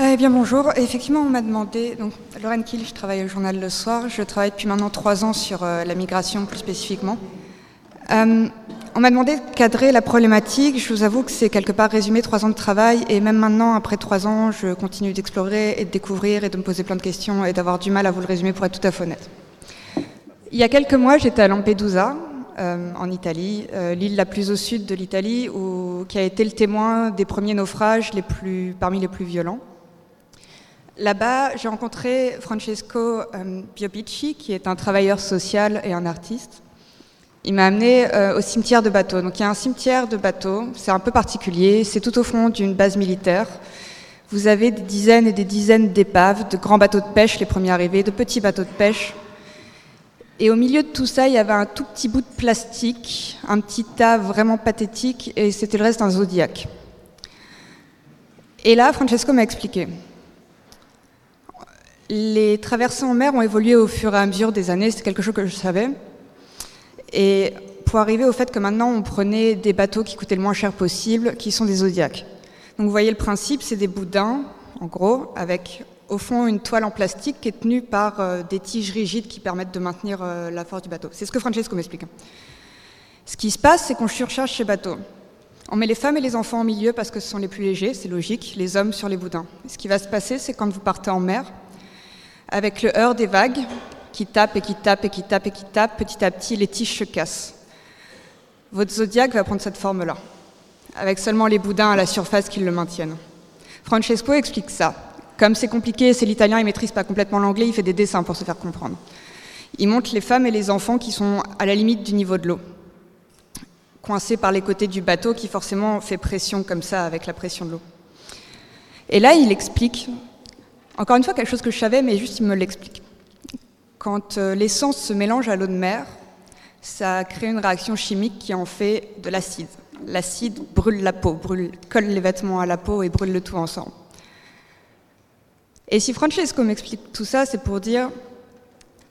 [0.00, 3.68] Eh bien bonjour, effectivement on m'a demandé, donc Lorraine Kiel, je travaille au journal Le
[3.68, 7.18] Soir, je travaille depuis maintenant trois ans sur euh, la migration plus spécifiquement.
[8.10, 8.46] Euh,
[8.94, 12.22] on m'a demandé de cadrer la problématique, je vous avoue que c'est quelque part résumé
[12.22, 15.90] trois ans de travail et même maintenant après trois ans je continue d'explorer et de
[15.90, 18.26] découvrir et de me poser plein de questions et d'avoir du mal à vous le
[18.26, 19.28] résumer pour être tout à fait honnête.
[20.52, 22.16] Il y a quelques mois j'étais à Lampedusa,
[22.58, 25.50] euh, en Italie, l'île la plus au sud de l'Italie,
[26.08, 29.58] qui a été le témoin des premiers naufrages les plus, parmi les plus violents.
[30.98, 36.62] Là-bas, j'ai rencontré Francesco euh, Biopici, qui est un travailleur social et un artiste.
[37.44, 38.06] Il m'a amené
[38.36, 39.20] au cimetière de bateaux.
[39.20, 42.22] Donc il y a un cimetière de bateaux, c'est un peu particulier, c'est tout au
[42.22, 43.48] fond d'une base militaire.
[44.30, 47.72] Vous avez des dizaines et des dizaines d'épaves, de grands bateaux de pêche, les premiers
[47.72, 49.12] arrivés, de petits bateaux de pêche,
[50.38, 53.38] et au milieu de tout ça, il y avait un tout petit bout de plastique,
[53.46, 56.66] un petit tas vraiment pathétique, et c'était le reste d'un zodiaque.
[58.64, 59.86] Et là, Francesco m'a expliqué.
[62.14, 65.22] Les traversées en mer ont évolué au fur et à mesure des années, c'est quelque
[65.22, 65.88] chose que je savais.
[67.10, 67.54] Et
[67.86, 70.72] pour arriver au fait que maintenant on prenait des bateaux qui coûtaient le moins cher
[70.72, 72.26] possible, qui sont des zodiaques.
[72.76, 74.42] Donc vous voyez le principe, c'est des boudins,
[74.78, 78.60] en gros, avec au fond une toile en plastique qui est tenue par euh, des
[78.60, 81.08] tiges rigides qui permettent de maintenir euh, la force du bateau.
[81.12, 82.02] C'est ce que Francesco m'explique.
[83.24, 84.98] Ce qui se passe, c'est qu'on surcharge ces bateaux.
[85.70, 87.62] On met les femmes et les enfants au milieu parce que ce sont les plus
[87.62, 89.46] légers, c'est logique, les hommes sur les boudins.
[89.66, 91.50] ce qui va se passer, c'est quand vous partez en mer,
[92.52, 93.60] avec le heurt des vagues
[94.12, 96.68] qui tapent et qui tapent et qui tapent et qui tapent, petit à petit, les
[96.68, 97.54] tiges se cassent.
[98.70, 100.16] Votre zodiaque va prendre cette forme-là,
[100.94, 103.16] avec seulement les boudins à la surface qui le maintiennent.
[103.84, 104.94] Francesco explique ça.
[105.38, 108.36] Comme c'est compliqué, c'est l'italien, il maîtrise pas complètement l'anglais, il fait des dessins pour
[108.36, 108.96] se faire comprendre.
[109.78, 112.48] Il montre les femmes et les enfants qui sont à la limite du niveau de
[112.48, 112.60] l'eau,
[114.02, 117.64] coincés par les côtés du bateau qui forcément fait pression comme ça avec la pression
[117.64, 117.80] de l'eau.
[119.08, 120.08] Et là, il explique,
[120.98, 123.02] encore une fois, quelque chose que je savais, mais juste il me l'explique.
[123.98, 126.06] Quand euh, l'essence se mélange à l'eau de mer,
[126.80, 129.68] ça crée une réaction chimique qui en fait de l'acide.
[130.06, 133.56] L'acide brûle la peau, brûle, colle les vêtements à la peau et brûle le tout
[133.56, 133.92] ensemble.
[135.88, 138.10] Et si Francesco m'explique tout ça, c'est pour dire,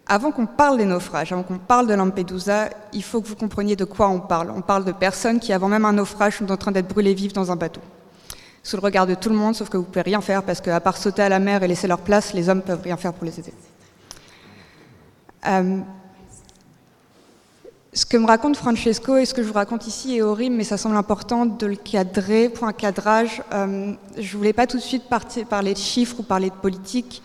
[0.08, 3.76] avant qu'on parle des naufrages, avant qu'on parle de Lampedusa, il faut que vous compreniez
[3.76, 4.52] de quoi on parle.
[4.52, 7.34] On parle de personnes qui, avant même un naufrage, sont en train d'être brûlées vives
[7.34, 7.82] dans un bateau.
[8.64, 10.80] Sous le regard de tout le monde, sauf que vous pouvez rien faire parce qu'à
[10.80, 13.26] part sauter à la mer et laisser leur place, les hommes peuvent rien faire pour
[13.26, 13.54] les aider.
[15.48, 15.80] Euh,
[17.94, 20.64] ce que me raconte Francesco et ce que je vous raconte ici est horrible, mais
[20.64, 22.48] ça semble important de le cadrer.
[22.48, 25.04] Pour un cadrage, euh, je voulais pas tout de suite
[25.50, 27.22] parler de chiffres ou parler de politique,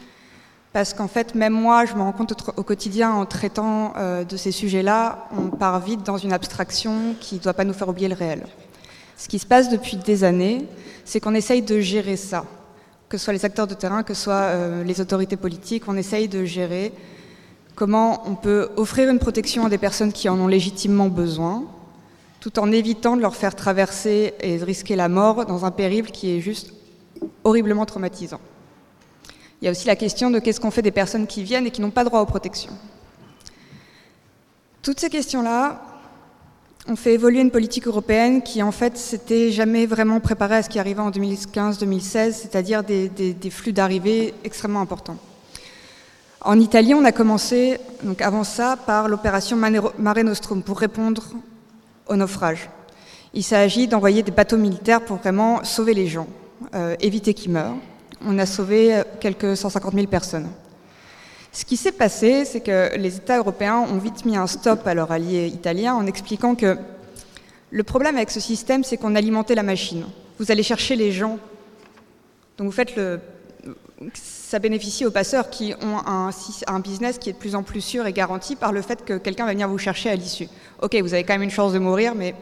[0.72, 4.36] parce qu'en fait, même moi, je me rends compte au, quotidien en traitant euh, de
[4.36, 8.08] ces sujets-là, on part vite dans une abstraction qui ne doit pas nous faire oublier
[8.08, 8.44] le réel.
[9.16, 10.66] Ce qui se passe depuis des années,
[11.04, 12.44] c'est qu'on essaye de gérer ça,
[13.08, 15.96] que ce soit les acteurs de terrain, que ce soit euh, les autorités politiques, on
[15.96, 16.92] essaye de gérer
[17.74, 21.64] comment on peut offrir une protection à des personnes qui en ont légitimement besoin,
[22.40, 26.10] tout en évitant de leur faire traverser et de risquer la mort dans un périple
[26.10, 26.72] qui est juste
[27.44, 28.40] horriblement traumatisant.
[29.60, 31.70] Il y a aussi la question de qu'est-ce qu'on fait des personnes qui viennent et
[31.70, 32.72] qui n'ont pas droit aux protections.
[34.82, 35.82] Toutes ces questions-là
[36.88, 40.68] ont fait évoluer une politique européenne qui, en fait, s'était jamais vraiment préparée à ce
[40.68, 45.18] qui arrivait en 2015-2016, c'est-à-dire des, des flux d'arrivée extrêmement importants.
[46.46, 51.24] En Italie, on a commencé, donc avant ça, par l'opération Mare Nostrum pour répondre
[52.06, 52.70] au naufrage.
[53.34, 56.28] Il s'agit d'envoyer des bateaux militaires pour vraiment sauver les gens,
[56.74, 57.74] euh, éviter qu'ils meurent.
[58.24, 60.48] On a sauvé euh, quelques 150 000 personnes.
[61.56, 64.92] Ce qui s'est passé, c'est que les États européens ont vite mis un stop à
[64.92, 66.76] leurs alliés italiens en expliquant que
[67.70, 70.04] le problème avec ce système, c'est qu'on alimentait la machine.
[70.38, 71.38] Vous allez chercher les gens.
[72.58, 73.20] Donc vous faites le
[74.12, 78.06] ça bénéficie aux passeurs qui ont un, business qui est de plus en plus sûr
[78.06, 80.48] et garanti par le fait que quelqu'un va venir vous chercher à l'issue.
[80.82, 82.34] Ok, vous avez quand même une chance de mourir, mais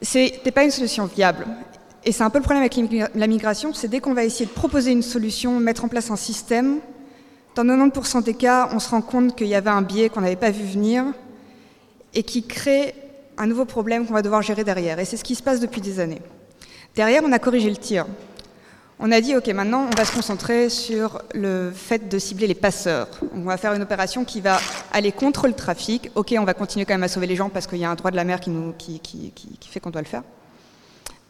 [0.00, 1.46] ce n'est pas une solution viable.
[2.04, 2.76] Et c'est un peu le problème avec
[3.14, 6.16] la migration, c'est dès qu'on va essayer de proposer une solution, mettre en place un
[6.16, 6.78] système,
[7.54, 10.36] dans 90% des cas, on se rend compte qu'il y avait un biais qu'on n'avait
[10.36, 11.04] pas vu venir
[12.14, 12.94] et qui crée
[13.36, 14.98] un nouveau problème qu'on va devoir gérer derrière.
[14.98, 16.22] Et c'est ce qui se passe depuis des années.
[16.94, 18.06] Derrière, on a corrigé le tir
[19.02, 22.54] on a dit, OK, maintenant, on va se concentrer sur le fait de cibler les
[22.54, 23.08] passeurs.
[23.34, 24.60] On va faire une opération qui va
[24.92, 26.10] aller contre le trafic.
[26.16, 27.94] OK, on va continuer quand même à sauver les gens parce qu'il y a un
[27.94, 29.32] droit de la mer qui, qui,
[29.70, 30.22] fait qu'on doit le faire.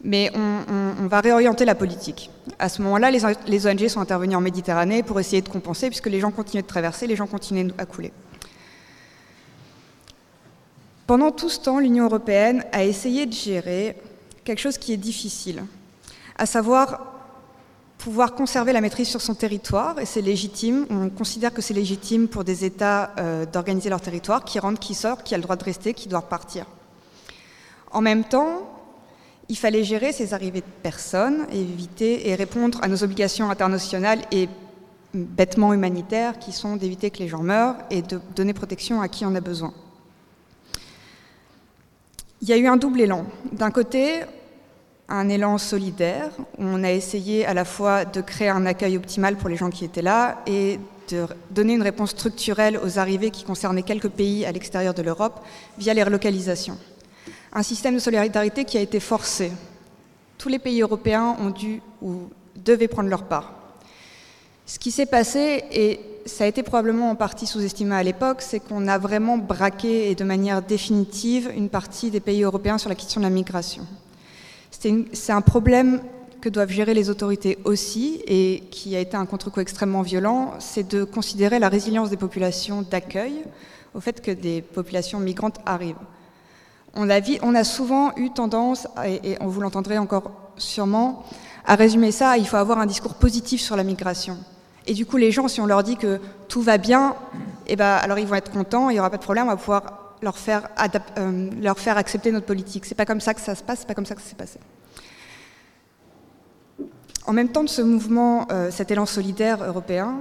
[0.02, 2.30] Mais on, va réorienter la politique.
[2.58, 6.20] À ce moment-là, les, ONG sont intervenus en Méditerranée pour essayer de compenser, puisque les
[6.20, 8.12] gens continuaient de traverser, les gens continuaient à couler.
[11.06, 13.96] Pendant tout ce temps, l'Union européenne a essayé de gérer
[14.44, 15.64] quelque chose qui est difficile,
[16.38, 17.10] à savoir
[18.00, 20.86] pouvoir conserver la maîtrise sur son territoire, et c'est légitime.
[20.90, 24.94] On considère que c'est légitime pour des États euh, d'organiser leur territoire, qui rentre, qui
[24.94, 26.64] sort, qui a le droit de rester, qui doit repartir.
[27.92, 28.79] En même temps,
[29.50, 34.48] il fallait gérer ces arrivées de personnes, éviter et répondre à nos obligations internationales et
[35.12, 39.26] bêtement humanitaires, qui sont d'éviter que les gens meurent et de donner protection à qui
[39.26, 39.74] en a besoin.
[42.42, 43.26] Il y a eu un double élan.
[43.50, 44.20] D'un côté,
[45.08, 46.30] un élan solidaire.
[46.56, 49.70] Où on a essayé à la fois de créer un accueil optimal pour les gens
[49.70, 50.78] qui étaient là et
[51.10, 55.40] de donner une réponse structurelle aux arrivées qui concernaient quelques pays à l'extérieur de l'Europe
[55.76, 56.78] via les relocalisations.
[57.52, 59.52] Un système de solidarité qui a été forcé.
[60.38, 63.54] Tous les pays européens ont dû ou devaient prendre leur part.
[64.66, 68.60] Ce qui s'est passé, et ça a été probablement en partie sous-estimé à l'époque, c'est
[68.60, 72.94] qu'on a vraiment braqué et de manière définitive une partie des pays européens sur la
[72.94, 73.86] question de la migration.
[74.70, 76.00] C'est un problème
[76.40, 80.88] que doivent gérer les autorités aussi et qui a été un contre-coup extrêmement violent, c'est
[80.88, 83.44] de considérer la résilience des populations d'accueil
[83.94, 85.96] au fait que des populations migrantes arrivent.
[86.94, 91.24] On a, souvent eu tendance, et, on vous l'entendrez encore sûrement,
[91.64, 94.36] à résumer ça, il faut avoir un discours positif sur la migration.
[94.86, 97.14] Et du coup, les gens, si on leur dit que tout va bien,
[97.66, 99.56] eh ben, alors ils vont être contents, il n'y aura pas de problème, on va
[99.56, 100.68] pouvoir leur faire,
[101.18, 102.84] euh, leur faire accepter notre politique.
[102.86, 104.34] C'est pas comme ça que ça se passe, c'est pas comme ça que ça s'est
[104.34, 104.58] passé.
[107.26, 110.20] En même temps de ce mouvement, euh, cet élan solidaire européen,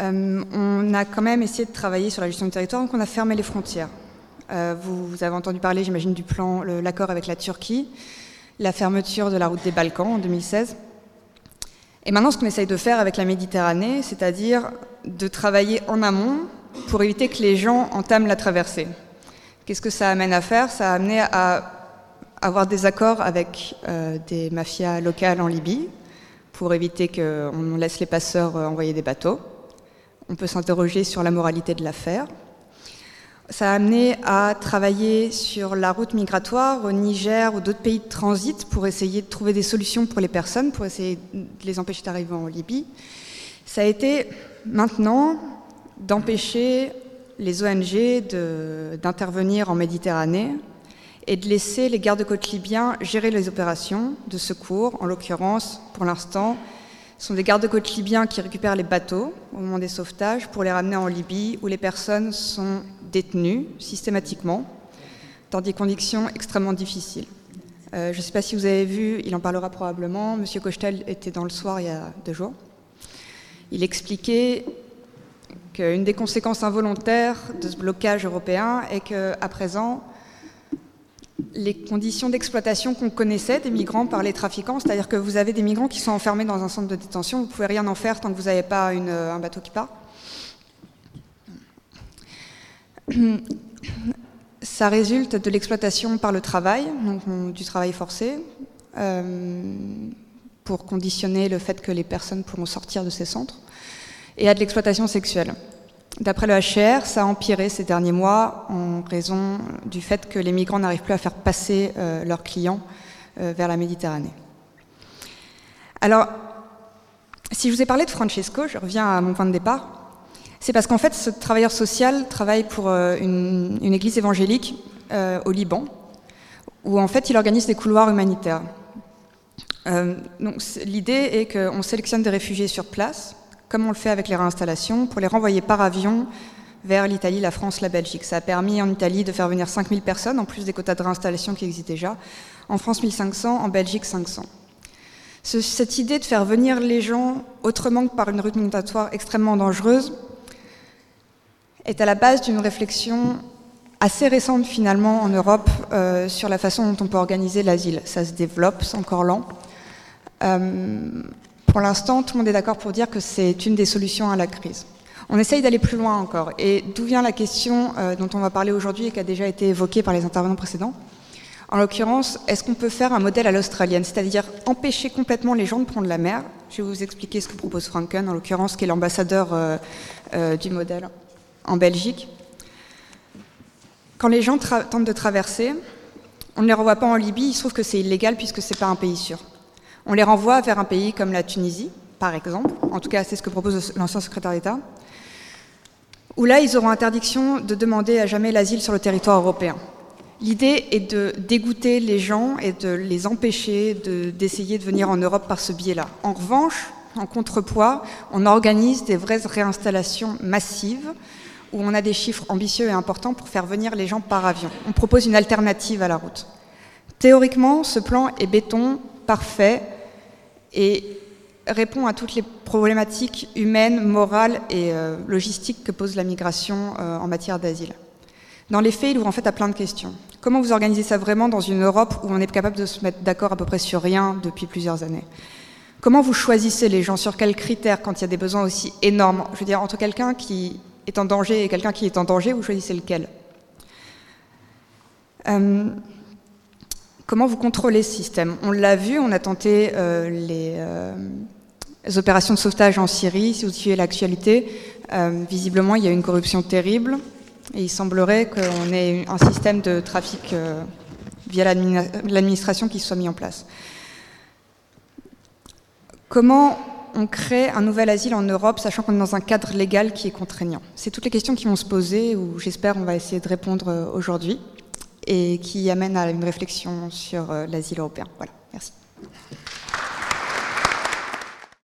[0.00, 3.00] euh, on a quand même essayé de travailler sur la gestion du territoire, donc on
[3.00, 3.88] a fermé les frontières.
[4.50, 7.88] Vous, vous, avez entendu parler, j'imagine, du plan, l'accord avec la Turquie,
[8.58, 10.76] la fermeture de la route des Balkans en 2016.
[12.04, 14.70] Et maintenant, ce qu'on essaye de faire avec la Méditerranée, c'est-à-dire
[15.04, 16.42] de travailler en amont
[16.88, 18.86] pour éviter que les gens entament la traversée.
[19.64, 20.70] Qu'est-ce que ça amène à faire?
[20.70, 21.72] Ça a amené à
[22.40, 25.88] avoir des accords avec euh, des mafias locales en Libye
[26.52, 29.40] pour éviter qu'on laisse les passeurs euh, envoyer des bateaux.
[30.28, 32.26] On peut s'interroger sur la moralité de l'affaire.
[33.48, 38.08] Ça a amené à travailler sur la route migratoire au Niger ou d'autres pays de
[38.08, 42.02] transit pour essayer de trouver des solutions pour les personnes, pour essayer de les empêcher
[42.02, 42.86] d'arriver en Libye.
[43.64, 44.26] Ça a été
[44.64, 45.38] maintenant
[45.96, 46.90] d'empêcher
[47.38, 48.24] les ONG
[49.00, 50.56] d'intervenir en Méditerranée
[51.28, 55.00] et de laisser les gardes-côtes libyens gérer les opérations de secours.
[55.00, 56.56] En l'occurrence, pour l'instant,
[57.18, 60.72] ce sont des gardes-côtes libyens qui récupèrent les bateaux au moment des sauvetages pour les
[60.72, 64.64] ramener en Libye où les personnes sont détenues systématiquement
[65.50, 67.26] dans des conditions extrêmement difficiles.
[67.94, 71.04] Euh, je ne sais pas si vous avez vu, il en parlera probablement, Monsieur Cochetel
[71.06, 72.52] était dans le soir il y a deux jours.
[73.70, 74.64] Il expliquait
[75.72, 80.02] qu'une des conséquences involontaires de ce blocage européen est qu'à présent,
[81.54, 85.62] les conditions d'exploitation qu'on connaissait des migrants par les trafiquants, c'est-à-dire que vous avez des
[85.62, 88.20] migrants qui sont enfermés dans un centre de détention, vous ne pouvez rien en faire
[88.20, 89.88] tant que vous n'avez pas un bateau qui part.
[94.62, 98.38] Ça résulte de l'exploitation par le travail, donc du travail forcé,
[98.96, 99.74] euh,
[100.64, 103.60] pour conditionner le fait que les personnes pourront sortir de ces centres
[104.36, 105.54] et à de l'exploitation sexuelle.
[106.20, 110.50] D'après le HCR, ça a empiré ces derniers mois en raison du fait que les
[110.50, 112.80] migrants n'arrivent plus à faire passer euh, leurs clients
[113.38, 114.32] euh, vers la Méditerranée.
[116.00, 116.28] Alors,
[117.52, 119.95] si je vous ai parlé de Francesco, je reviens à mon point de départ,
[120.60, 124.74] c'est parce qu'en fait, ce travailleur social travaille pour euh, une, église évangélique
[125.44, 125.84] au Liban,
[126.84, 128.62] où en fait il organise des couloirs humanitaires.
[130.84, 133.36] L'idée est qu'on sélectionne des réfugiés sur place,
[133.68, 136.26] comme on le fait avec les réinstallations, pour les renvoyer par avion
[136.86, 138.24] vers l'Italie, la France, la Belgique.
[138.24, 141.02] Ça a permis en Italie de faire venir 5000 personnes, en plus des quotas de
[141.02, 142.16] réinstallation qui existent déjà.
[142.68, 144.44] En France, 1500, en Belgique, 500.
[145.42, 150.12] cette idée de faire venir les gens autrement que par une route migratoire extrêmement dangereuse
[151.86, 153.38] est à la base d'une réflexion
[154.00, 158.02] assez récente finalement en Europe euh, sur la façon dont on peut organiser l'asile.
[158.04, 159.46] Ça se développe, c'est encore lent.
[160.42, 161.22] Euh,
[161.66, 164.36] pour l'instant, tout le monde est d'accord pour dire que c'est une des solutions à
[164.36, 164.86] la crise.
[165.28, 166.52] On essaye d'aller plus loin encore.
[166.58, 169.46] Et d'où vient la question euh, dont on va parler aujourd'hui et qui a déjà
[169.46, 170.92] été évoquée par les intervenants précédents?
[171.68, 175.80] En l'occurrence, est-ce qu'on peut faire un modèle à l'australienne, c'est-à-dire empêcher complètement les gens
[175.80, 176.44] de prendre la mer?
[176.70, 179.76] Je vais vous expliquer ce que propose Franken, en l'occurrence, qui est l'ambassadeur euh,
[180.34, 181.08] euh, du modèle
[181.66, 182.28] en Belgique.
[184.18, 185.74] Quand les gens tentent de traverser,
[186.56, 188.72] on ne les renvoie pas en Libye, il se trouve que c'est illégal puisque ce
[188.72, 189.38] n'est pas un pays sûr.
[190.06, 193.36] On les renvoie vers un pays comme la Tunisie, par exemple, en tout cas c'est
[193.36, 194.78] ce que propose l'ancien secrétaire d'État,
[196.36, 199.76] où là ils auront interdiction de demander à jamais l'asile sur le territoire européen.
[200.40, 205.48] L'idée est de dégoûter les gens et de les empêcher d'essayer de, venir en Europe
[205.48, 206.08] par ce biais-là.
[206.22, 211.12] En revanche, en contrepoids, on organise des vraies réinstallations massives
[211.72, 214.70] où on a des chiffres ambitieux et importants pour faire venir les gens par avion.
[214.88, 216.46] On propose une alternative à la route.
[217.18, 219.82] Théoriquement, ce plan est béton, parfait
[220.72, 221.18] et
[221.66, 227.18] répond à toutes les problématiques humaines, morales et euh, logistiques que pose la migration euh,
[227.18, 227.94] en matière d'asile.
[228.70, 230.12] Dans les faits, il ouvre en fait à plein de questions.
[230.40, 233.18] Comment vous organisez ça vraiment dans une Europe où on est capable de se mettre
[233.20, 235.24] d'accord à peu près sur rien depuis plusieurs années?
[236.00, 237.16] Comment vous choisissez les gens?
[237.16, 239.44] Sur quels critères quand il y a des besoins aussi énormes?
[239.54, 242.52] Je veux dire, entre quelqu'un qui est en danger et quelqu'un qui est en danger,
[242.52, 243.28] vous choisissez lequel
[245.48, 245.90] euh,
[247.26, 248.56] Comment vous contrôlez ce système?
[248.62, 251.14] On l'a vu, on a tenté euh, les, euh,
[252.04, 253.52] les, opérations de sauvetage en Syrie.
[253.52, 254.68] Si vous suivez l'actualité,
[255.50, 257.18] visiblement, il y a une corruption terrible.
[257.74, 260.54] Et il semblerait qu'on ait un système de trafic
[261.48, 263.66] via l'administration qui soit mis en place.
[266.28, 266.78] Comment
[267.16, 270.28] on crée un nouvel asile en Europe, sachant qu'on est dans un cadre légal qui
[270.28, 273.40] est contraignant C'est toutes les questions qui vont se poser, où j'espère on va essayer
[273.40, 274.60] de répondre euh, aujourd'hui,
[275.26, 278.26] et qui amènent à une réflexion sur euh, l'asile européen.
[278.36, 278.92] Voilà, merci.